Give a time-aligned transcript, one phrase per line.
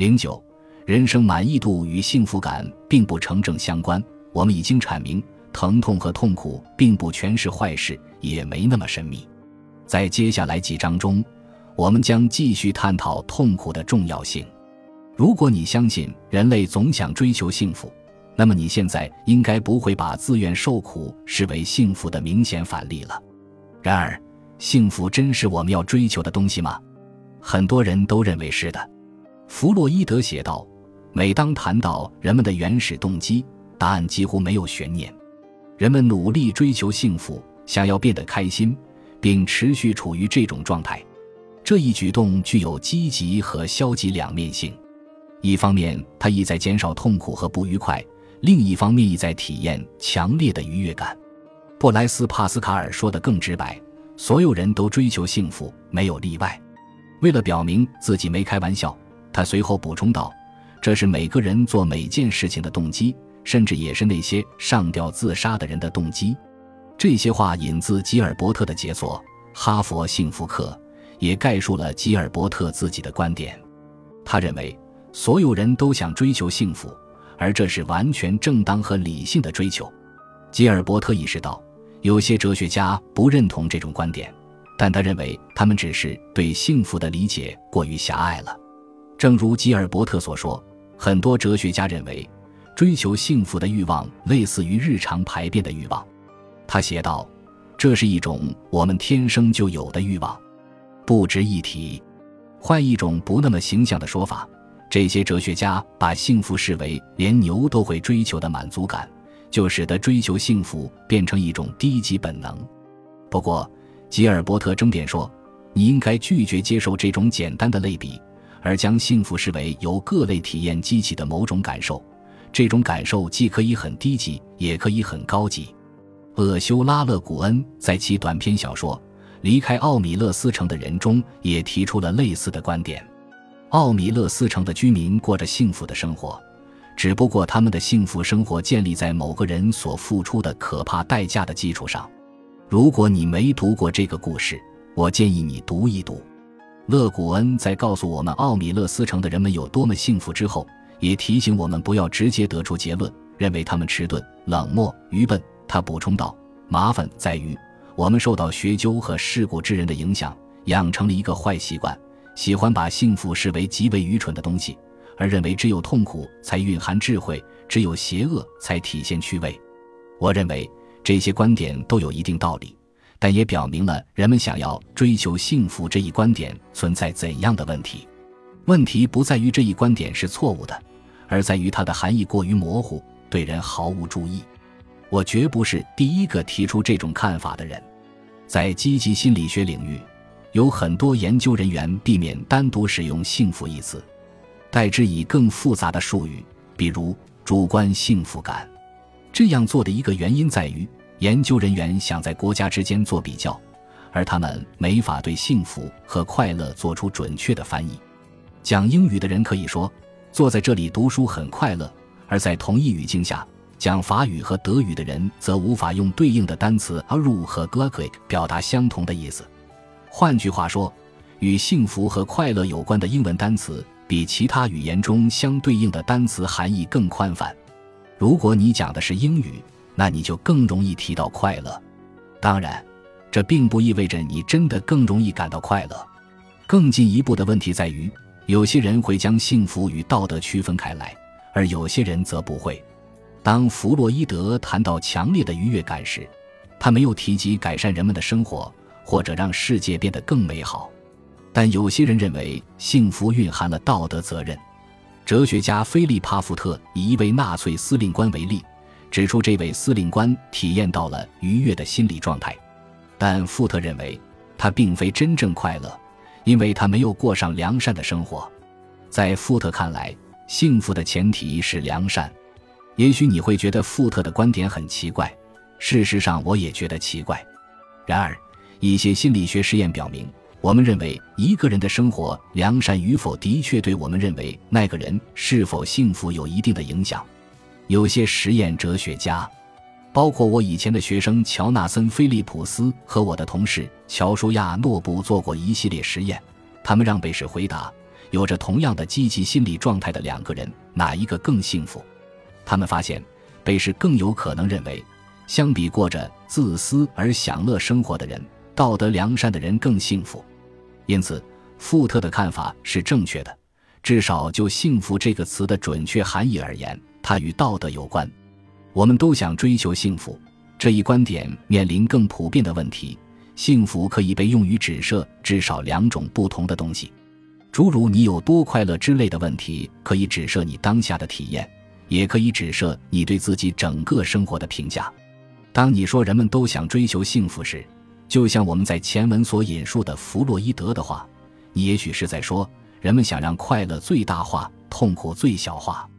[0.00, 0.42] 零九，
[0.86, 4.02] 人生满意度与幸福感并不成正相关。
[4.32, 9.28] 我们已经阐明，疼痛和痛苦并不全是坏事，也没那么神秘。
[9.84, 11.22] 在接下来几章中，
[11.76, 14.42] 我们将继续探讨痛苦的重要性。
[15.18, 17.92] 如果你相信人类总想追求幸福，
[18.34, 23.22] 那么你现在应该不会把自愿受苦视为幸福的明显反例了。
[23.82, 24.18] 然而，
[24.58, 26.80] 幸福真是我们要追求的东西吗？
[27.38, 28.90] 很多人都认为是的。
[29.50, 30.64] 弗洛伊德写道
[31.12, 33.44] ：“每当谈到人们的原始动机，
[33.76, 35.12] 答案几乎没有悬念。
[35.76, 38.74] 人们努力追求幸福，想要变得开心，
[39.20, 41.04] 并持续处于这种状态。
[41.64, 44.72] 这一举动具有积极和消极两面性。
[45.42, 48.00] 一方面，它意在减少痛苦和不愉快；
[48.42, 51.18] 另一方面，意在体验强烈的愉悦感。”
[51.76, 53.78] 布莱斯·帕斯卡尔说的更直白
[54.16, 56.58] ：“所有人都追求幸福，没有例外。”
[57.20, 58.96] 为了表明自己没开玩笑，
[59.32, 60.32] 他随后补充道
[60.80, 66.36] ：“这是每个人做每件事情的动机，甚至也是那些上吊自杀的人的动机。”
[66.98, 69.22] 这些话引自吉尔伯特的杰作
[69.58, 70.78] 《哈佛幸福课》，
[71.18, 73.58] 也概述了吉尔伯特自己的观点。
[74.22, 74.78] 他认为，
[75.12, 76.94] 所有人都想追求幸福，
[77.38, 79.90] 而这是完全正当和理性的追求。
[80.52, 81.62] 吉尔伯特意识到，
[82.02, 84.30] 有些哲学家不认同这种观点。
[84.76, 88.54] 但他认为，他们只是对幸福的理解过于狭隘了。
[89.20, 90.64] 正如吉尔伯特所说，
[90.96, 92.26] 很多哲学家认为，
[92.74, 96.02] 追求幸福的欲望类似于日常排便的欲望。
[96.66, 97.28] 他写道
[97.76, 98.40] ：“这是一种
[98.70, 100.40] 我们天生就有的欲望，
[101.04, 102.02] 不值一提。”
[102.58, 104.48] 换一种不那么形象的说法，
[104.90, 109.06] 这些哲学家把幸福视为连牛都会追求的满足感，
[109.50, 112.56] 就使得追求幸福变成一种低级本能。
[113.30, 113.70] 不过，
[114.08, 115.30] 吉尔伯特争辩说
[115.74, 118.18] ：“你应该拒绝接受这种简单的类比，
[118.62, 122.02] 而将幸福视为由各类体验激起的某种感受。
[122.52, 125.74] 这种感受既可以很低级，也可以很高级。”
[126.36, 128.96] 厄修拉·勒古恩在其短篇小说
[129.42, 133.04] 《离开奥米勒斯城的人》中也提出了类似的观点。
[133.70, 136.40] 奥米勒斯城的居民过着幸福的生活，
[136.96, 142.08] 只不过他们的幸福生活建立在某个人所付出的可怕代价的基础上。
[142.68, 144.60] 如果你没读过这个故事，
[144.94, 146.22] 我建议你读一读。
[146.86, 150.66] 勒古恩在告诉我们奥米勒斯城的人们有多么幸福之后，
[150.98, 155.40] 也提醒我们不要直接得出结论，认为他们迟钝、冷漠、愚笨。
[155.68, 156.36] 他补充道
[156.68, 157.56] ：“麻烦在于，
[157.94, 161.96] 我们受到学究和世故之人的影响，养成了一个坏习惯，
[162.34, 164.76] 喜欢把幸福视为极为愚蠢的东西，
[165.16, 169.58] 而认为只有痛苦才蕴含智慧，只有邪恶才体现趣味。”
[170.18, 170.68] 我认为。
[171.02, 172.76] 这些观点都有一定道理，
[173.20, 178.08] 但也表明了人们想要追求幸福这一观点存在怎样的问题。
[178.64, 180.82] 问题不在于这一观点是错误的，
[181.28, 184.42] 而在于它的含义过于模糊，对人毫无注意。
[185.10, 187.80] 我绝不是第一个提出这种看法的人。
[188.46, 190.00] 在积极心理学领域，
[190.52, 194.02] 有很多研究人员避免单独使用“幸福”一词，
[194.70, 196.44] 代之以更复杂的术语，
[196.76, 197.14] 比如
[197.44, 198.68] 主观幸福感。
[199.32, 200.88] 这样做的一个原因在于，
[201.20, 203.58] 研究人员想在国家之间做比较，
[204.10, 208.00] 而他们没法对幸福和快乐做出准确的翻译。
[208.62, 209.90] 讲英语的人可以说，
[210.32, 211.86] 坐在这里读书很快乐；
[212.26, 213.46] 而在同一语境下，
[213.78, 219.46] 讲法语和德语的人则无法用对应的单词 a r u 和 glücklich 表达相同的意思。
[220.08, 220.90] 换句话说，
[221.38, 227.54] 与幸福和快乐有关的英文单词，比其他语言中相对应的单词含义更宽泛。
[228.16, 229.62] 如果你讲的是英语，
[230.00, 231.78] 那你就更容易提到快乐。
[232.40, 232.82] 当然，
[233.30, 236.06] 这并不意味着你真的更容易感到快乐。
[236.66, 238.10] 更进一步的问题在于，
[238.46, 241.14] 有些人会将幸福与道德区分开来，
[241.52, 242.82] 而有些人则不会。
[243.42, 246.26] 当弗洛伊德谈到强烈的愉悦感时，
[246.78, 248.72] 他没有提及改善人们的生活
[249.04, 250.88] 或者让世界变得更美好。
[251.52, 254.58] 但有些人认为，幸福蕴含了道德责任。
[255.26, 258.62] 哲学家菲利帕福特以一位纳粹司令官为例，
[259.10, 262.56] 指出这位司令官体验到了愉悦的心理状态，
[263.18, 264.18] 但富特认为
[264.56, 266.00] 他并非真正快乐，
[266.44, 268.50] 因为他没有过上良善的生活。
[269.08, 270.14] 在富特看来，
[270.46, 272.32] 幸福的前提是良善。
[272.96, 275.32] 也许你会觉得富特的观点很奇怪，
[275.78, 277.44] 事实上我也觉得奇怪。
[278.06, 278.36] 然而，
[278.78, 280.30] 一些心理学实验表明。
[280.62, 287.24] 我们认为一个人的生活良善与否，的确对我们认为那个人是否幸福有一定的影响。
[287.90, 289.50] 有些实验哲学家，
[290.12, 296.40] 包括我以前的学生乔纳森·菲利普斯和我的同事乔舒亚·诺布做过一系列实验。
[296.84, 297.92] 他们让被试回答：
[298.30, 302.00] 有着同样的积极心理状态的两个人，哪一个更幸福？
[302.64, 303.20] 他们发现，
[303.64, 305.04] 贝氏更有可能认为，
[305.48, 308.40] 相比过着自私而享乐生活的人，
[308.72, 310.44] 道德良善的人更幸福。
[311.06, 311.42] 因此，
[311.76, 313.58] 富特的看法是正确的，
[314.00, 318.30] 至少就“幸福”这个词的准确含义而言，它与道德有关。
[318.92, 320.38] 我们都想追求幸福，
[320.78, 323.16] 这一观点面临更普遍的问题：
[323.54, 327.12] 幸福可以被用于指涉至少两种不同的东西。
[327.70, 331.70] 诸如你有多快乐之类的问题，可以指涉你当下的体验，
[332.08, 335.10] 也可以指涉你对自己整个生活的评价。
[335.72, 337.86] 当你说人们都想追求幸福时，
[338.26, 341.24] 就像我们在前文所引述的弗洛伊德的话，
[341.72, 342.68] 你也许是在说
[343.00, 346.09] 人们想让快乐最大化，痛苦最小化。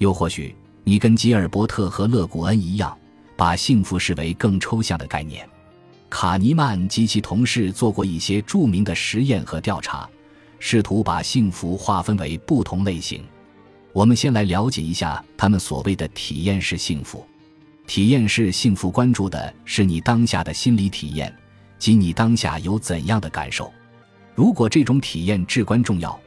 [0.00, 2.96] 又或许你跟吉尔伯特和勒古恩一样，
[3.36, 5.46] 把幸福视为更抽象的概念。
[6.08, 10.08] 卡尼曼及其同事做过一些著名的实验和调查。
[10.58, 13.22] 试图把幸福划分为不同类型。
[13.92, 17.26] 我们先来了解一下他们所谓的体验式幸福。
[17.86, 21.34] 体验式幸福关注的是你当下的心理体验，
[21.78, 23.72] 及你当下有怎样的感受。
[24.34, 26.18] 如果这种体验至关重要，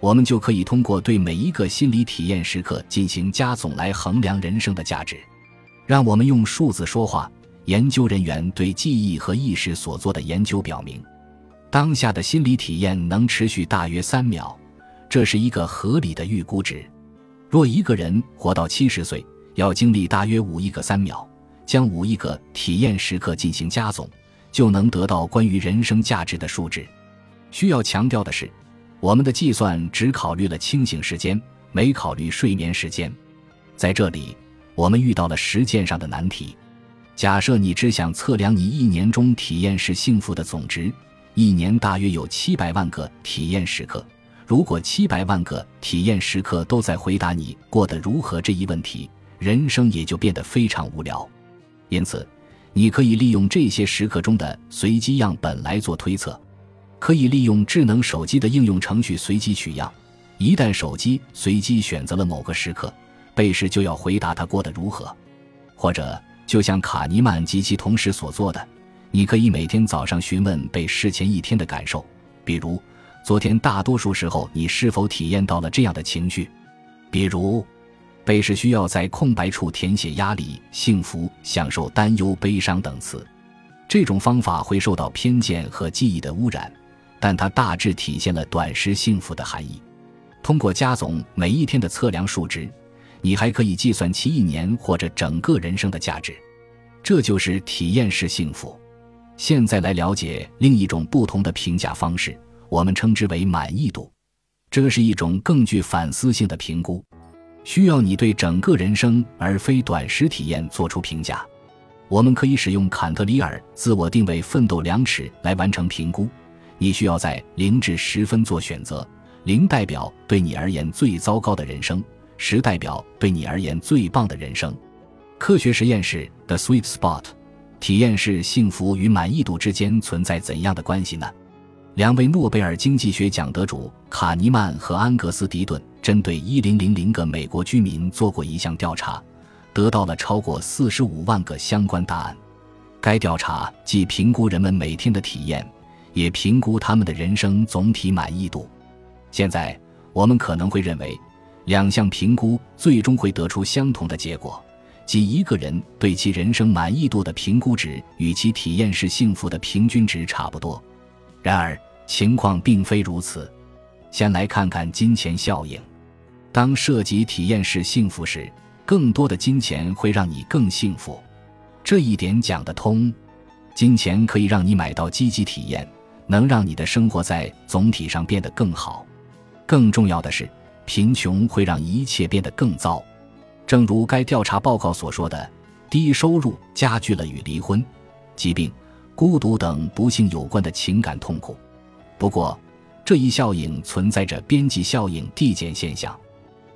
[0.00, 5.16] 我们就可以通过对每一个心理体验时刻进行加总来衡量人生的价值。
[5.86, 7.30] 让我们用数字说话。
[7.66, 11.00] 研究人员对记忆和意识所做的研究表明。
[11.70, 14.58] 当下的心理体验能持续大约三秒，
[15.08, 16.84] 这是一个合理的预估值。
[17.48, 19.24] 若一个人活到七十岁，
[19.54, 21.24] 要经历大约五亿个三秒，
[21.64, 24.08] 将五亿个体验时刻进行加总，
[24.50, 26.84] 就能得到关于人生价值的数值。
[27.52, 28.50] 需要强调的是，
[29.00, 31.40] 我们的计算只考虑了清醒时间，
[31.72, 33.10] 没考虑睡眠时间。
[33.74, 34.36] 在这里，
[34.74, 36.54] 我们遇到了实践上的难题。
[37.16, 40.92] 假设你只想测量你一年中体验是幸福的总值。
[41.34, 44.04] 一年大约有七百万个体验时刻。
[44.46, 49.08] 如果七百万个体验时刻都在回答你过得如何这一问题，
[49.38, 51.26] 人生也就变得非常无聊。
[51.88, 52.26] 因此，
[52.72, 56.38] 你可以利用这些时刻中的随机样本来做推测，
[57.00, 59.92] 可以利用智能手机的应用程序随机取样。
[60.38, 62.92] 一旦手机随机选择了某个时刻，
[63.34, 65.14] 被试就要回答他过得如何。
[65.74, 68.68] 或者，就像卡尼曼及其同事所做的。
[69.10, 72.04] 你可以每天早上询问被试前一天的感受，
[72.44, 72.80] 比如
[73.24, 76.48] 昨天大多数时候你是否体验到了这样的情绪，
[77.10, 77.66] 比如
[78.24, 83.26] 被试需要在空白处填写压力、幸福、享受、担忧、悲伤等词。
[83.88, 86.72] 这种方法会受到偏见和记忆的污染，
[87.20, 89.80] 但它大致体现了短时幸福的含义。
[90.42, 92.68] 通过加总每一天的测量数值，
[93.20, 96.34] 你还可以计算其一年或者整个人生的价值。
[97.02, 98.78] 这就是体验式幸福。
[99.36, 102.38] 现在来了解另一种不同的评价方式，
[102.68, 104.10] 我们称之为满意度。
[104.70, 107.04] 这是一种更具反思性的评估，
[107.64, 111.44] 需要你对整个人生而非短时体验做出评价。
[112.08, 116.28] 我们可以使用坎特里尔自我定位奋斗量尺来完成评估。
[116.80, 119.06] 你需要在零至十分做选择，
[119.44, 122.02] 零代表对你而言最糟糕的人生，
[122.38, 124.74] 十代表对你而言最棒的人生。
[125.38, 127.22] 科学实验室 The Sweet Spot。
[127.78, 131.26] 体验式幸福与满意度之间存在怎样的关系呢？
[131.96, 139.22] 两位诺贝尔经济学奖得主卡尼曼和安格斯迪顿针对一零零零个美国居民做过一项调查，
[139.72, 142.36] 得到了超过四十五万个相关答案。
[143.00, 145.66] 该调查既评估人们每天的体验，
[146.12, 148.68] 也评估他们的人生总体满意度。
[149.30, 149.78] 现在
[150.12, 151.16] 我们可能会认为，
[151.66, 154.62] 两项评估最终会得出相同的结果。
[155.06, 160.80] 即一个人对其人生满意度的评估值与其体验式幸福的平均值差不多，
[161.42, 161.76] 然而
[162.06, 163.50] 情况并非如此。
[164.12, 165.80] 先来看看金钱效应。
[166.52, 168.48] 当涉及体验式幸福时，
[168.84, 171.20] 更多的金钱会让你更幸福，
[171.82, 173.12] 这一点讲得通。
[173.74, 175.88] 金钱可以让你买到积极体验，
[176.30, 179.04] 能让你的生活在总体上变得更好。
[179.66, 180.48] 更重要的是，
[180.84, 183.02] 贫穷会让一切变得更糟。
[183.66, 185.50] 正如该调查报告所说的，
[185.90, 187.84] 低收入加剧了与离婚、
[188.36, 188.70] 疾病、
[189.16, 191.56] 孤独等不幸有关的情感痛苦。
[192.16, 192.56] 不过，
[193.04, 196.16] 这一效应存在着边际效应递减现象。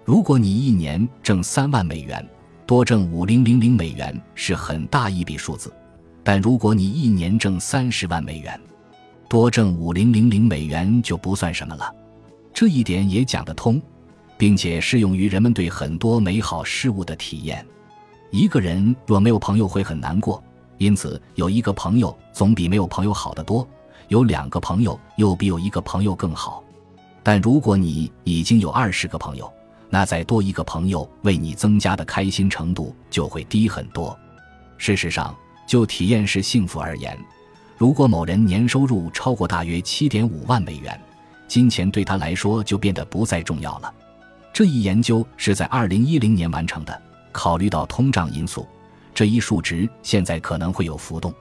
[0.05, 2.29] 如果你一年挣三万美元，
[2.67, 5.71] 多挣五零零零美元是很大一笔数字；
[6.25, 8.61] 但如果你一年挣三十万美元，
[9.35, 11.93] 多挣五零零零美元就不算什么了。
[12.53, 13.83] 这一点也讲得通。
[14.37, 17.67] 并且适用于人们对很多美好事物的体验。
[18.31, 20.41] 一个人若没有朋友会很难过，
[20.79, 23.67] 因此有一个朋友总比没有朋友好得多。
[24.07, 26.63] 有两个朋友又比有一个朋友更好。
[27.25, 29.53] 但如果你已经有二十个朋友，
[29.91, 34.17] 那再多一个朋友为你增加的开心程度就会低很多。
[34.79, 35.35] 事实上，
[35.67, 37.19] 就体验式幸福而言，
[37.77, 40.99] 如果某人年收入超过大约七点五万美元，
[41.49, 43.93] 金钱对他来说就变得不再重要了。
[44.53, 47.03] 这一研究是在二零一零年完成的。
[47.33, 48.65] 考虑到通胀因素，
[49.13, 51.35] 这一数值现在可能会有浮动。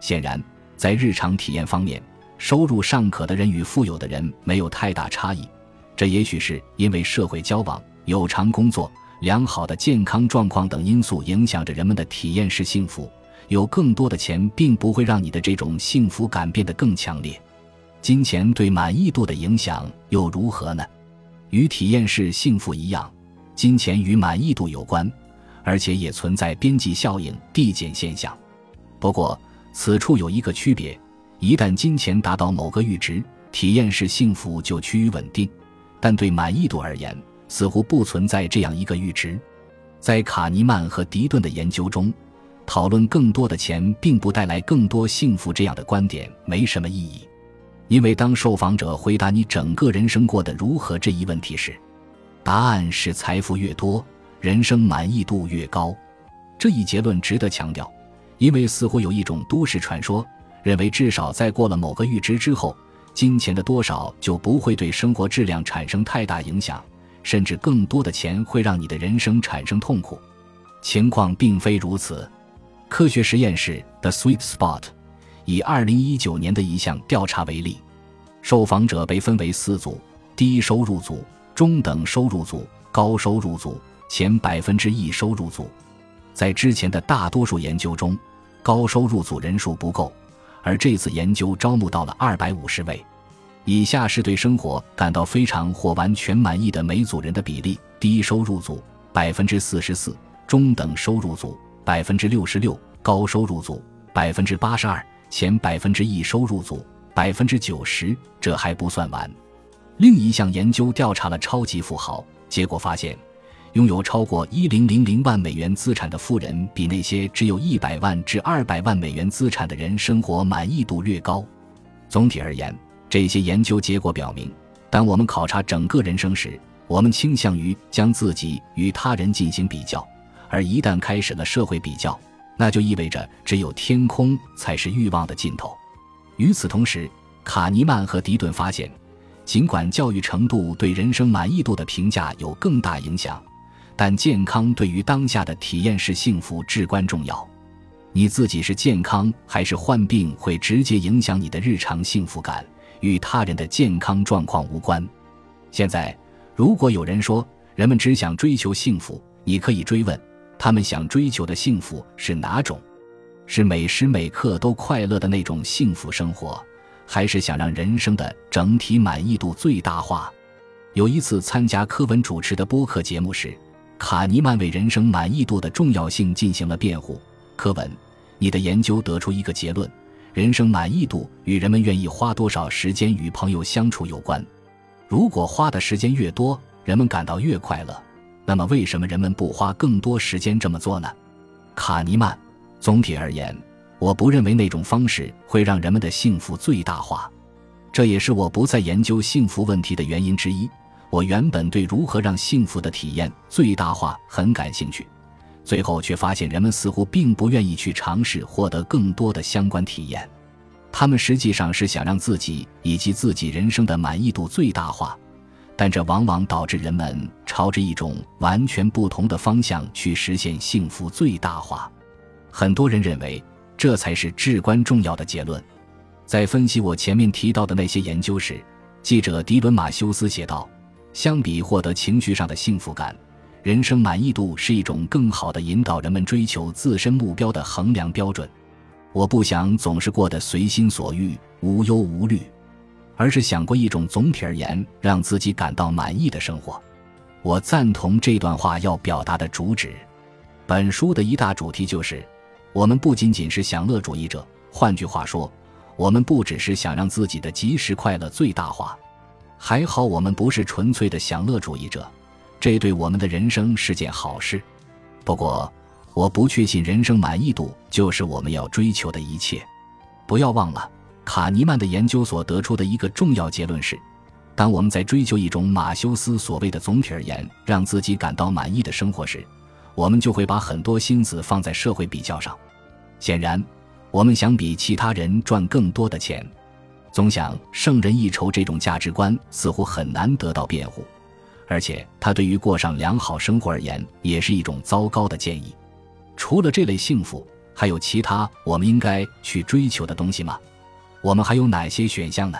[0.00, 0.42] 显然，
[0.76, 2.02] 在日常体验方面，
[2.38, 5.48] 收入尚可的人与富有的人没有太大差异。
[5.96, 13.08] 这也许是因为社会交往、有偿工作、良好的健康状况等因素影响着人们的体验式幸福。
[13.48, 17.40] 有更多的钱并不会让你的这种幸福感变得更强烈。
[18.00, 20.84] 金钱对满意度的影响又如何呢？
[21.50, 23.10] 与体验式幸福一样，
[23.54, 25.10] 金钱与满意度有关，
[25.64, 28.36] 而且也存在边际效应递减现象。
[29.00, 29.38] 不过，
[29.72, 30.98] 此处有一个区别：
[31.40, 35.48] 一旦金钱达到某个阈值，体验式幸福就趋于稳定；
[36.00, 37.16] 但对满意度而言，
[37.48, 39.40] 似乎不存在这样一个阈值。
[39.98, 42.12] 在卡尼曼和迪顿的研究中。
[42.68, 47.26] 讨论更多的钱并不带来更多幸福，这样的观点没什么意义，
[47.88, 51.74] 因为当受访者回答你整个人生过得如何这一问题时，
[52.44, 54.04] 答案是财富越多，
[54.38, 55.96] 人生满意度越高。
[56.58, 57.90] 这一结论值得强调，
[58.36, 60.22] 因为似乎有一种都市传说，
[60.62, 62.76] 认为至少在过了某个阈值之后，
[63.14, 66.84] 金钱的多少就不会对生活质量产生太大影响，
[67.22, 70.20] 甚至更多的钱会让你的人生产生痛苦。
[70.82, 72.30] 情况并非如此。
[72.88, 74.82] 科学实验室 The Sweet Spot
[75.44, 77.78] 以二零一九年的一项调查为例，
[78.40, 80.00] 受访者被分为四组：
[80.34, 81.22] 低收入组、
[81.54, 83.78] 中等收入组、高收入组、
[84.08, 85.70] 前百分之一收入组。
[86.32, 88.18] 在之前的大多数研究中，
[88.62, 90.10] 高收入组人数不够，
[90.62, 93.04] 而这次研究招募到了二百五十位。
[93.64, 100.16] 以下是对生活感到非常或完全满意的每组人的比例：低收入组百分之四十四，
[100.46, 101.56] 中等收入组。
[101.88, 108.14] 百分之六十六，高收入组百分之八十二，前百分之一收入组百分之九十。
[108.38, 109.30] 这还不算完，
[109.96, 113.16] 另一项研究调查了超级富豪，结果发现，
[113.72, 121.42] 拥有超过一零零零万美元资产的富人，比那些只有一百万至二百万美元资产的人生活满意度略高。
[122.06, 122.78] 总体而言，
[123.08, 124.52] 这些研究结果表明，
[124.90, 130.06] 当我们考察整个人生时，我们倾向于将自己与他人进行比较。
[130.48, 132.18] 而一旦开始了社会比较，
[132.56, 135.76] 那就意味着只有天空才是欲望的尽头。
[136.36, 137.10] 与此同时，
[137.44, 138.90] 卡尼曼和迪顿发现，
[139.44, 143.42] 尽管教育程度对人生满意度的评价有更大影响，
[143.96, 147.48] 但健康对于当下的体验式幸福至关重要。
[148.12, 152.64] 你自己是健康还是患病，会直接影响你的日常幸福感，
[153.00, 155.06] 与他人的健康状况无关。
[155.70, 156.16] 现在，
[156.56, 160.18] 如果有人说人们只想追求幸福，你可以追问。
[160.58, 162.80] 他们想追求的幸福是哪种？
[163.46, 166.62] 是每时每刻都快乐的那种幸福生活，
[167.06, 170.30] 还是想让人生的整体满意度最大化？
[170.94, 173.56] 有一次参加科文主持的播客节目时，
[173.98, 177.20] 卡尼曼为人生满意度的重要性进行了辩护。
[177.56, 177.90] 科文，
[178.38, 179.90] 你的研究得出一个结论：
[180.34, 184.44] 人生满意度与人们愿意花多少时间与朋友相处有关。
[185.06, 188.02] 如果花的时间越多，人们感到越快乐。
[188.48, 191.06] 那么，为什么人们不花更多时间这么做呢？
[191.74, 192.34] 卡尼曼，
[192.80, 193.54] 总体而言，
[193.98, 197.30] 我不认为那种方式会让人们的幸福最大化。
[197.92, 200.66] 这也是我不再研究幸福问题的原因之一。
[201.10, 205.06] 我原本对如何让幸福的体验最大化很感兴趣，
[205.62, 210.26] 最后却发现人们似乎并不愿意去尝试获得更多的相关体验。
[210.90, 215.14] 他们实际上是想让自己以及自己人生的满意度最大化。
[215.76, 221.90] 但这往往导致人们朝着一种完全不同的方向去实现幸福最大化。
[222.52, 223.42] 很多人认为
[223.74, 225.62] 这才是至关重要的结论。
[226.26, 228.62] 在分析我前面提到的那些研究时，
[229.02, 230.68] 记者迪伦·马修斯写道
[231.14, 233.16] ：“相比获得情绪上的幸福感，
[233.62, 238.46] 人生满意度是一种更好的引导人们追求自身目标的衡量标准。
[239.14, 242.42] 我不想总是过得随心所欲、无忧无虑。”
[243.16, 246.80] 而是想过一种总体而言让自己感到满意的生活。
[247.42, 249.94] 我赞同这段话要表达的主旨。
[250.66, 252.26] 本书的一大主题就是，
[252.72, 254.46] 我们不仅仅是享乐主义者。
[254.70, 255.50] 换句话说，
[255.96, 258.96] 我们不只是想让自己的即时快乐最大化。
[259.56, 262.06] 还好我们不是纯粹的享乐主义者，
[262.60, 264.62] 这对我们的人生是件好事。
[265.24, 265.72] 不过，
[266.14, 269.64] 我不确信人生满意度就是我们要追求的一切。
[270.26, 270.90] 不要忘了。
[271.24, 273.98] 卡尼曼的研究所得出的一个重要结论是，
[274.58, 279.46] 当我们在追求一种马修斯所谓的总体而言让自己感到满意的生活时，
[279.94, 282.58] 我们就会把很多心思放在社会比较上。
[283.20, 283.62] 显然，
[284.10, 286.44] 我们想比其他人赚更多的钱，
[287.12, 291.04] 总想胜人一筹这种价值观似乎很难得到辩护，
[291.68, 295.72] 而且它对于过上良好生活而言也是一种糟糕的建议。
[296.36, 297.46] 除了这类幸福，
[297.76, 300.58] 还有其他我们应该去追求的东西吗？
[301.22, 302.58] 我们还有哪些选项呢？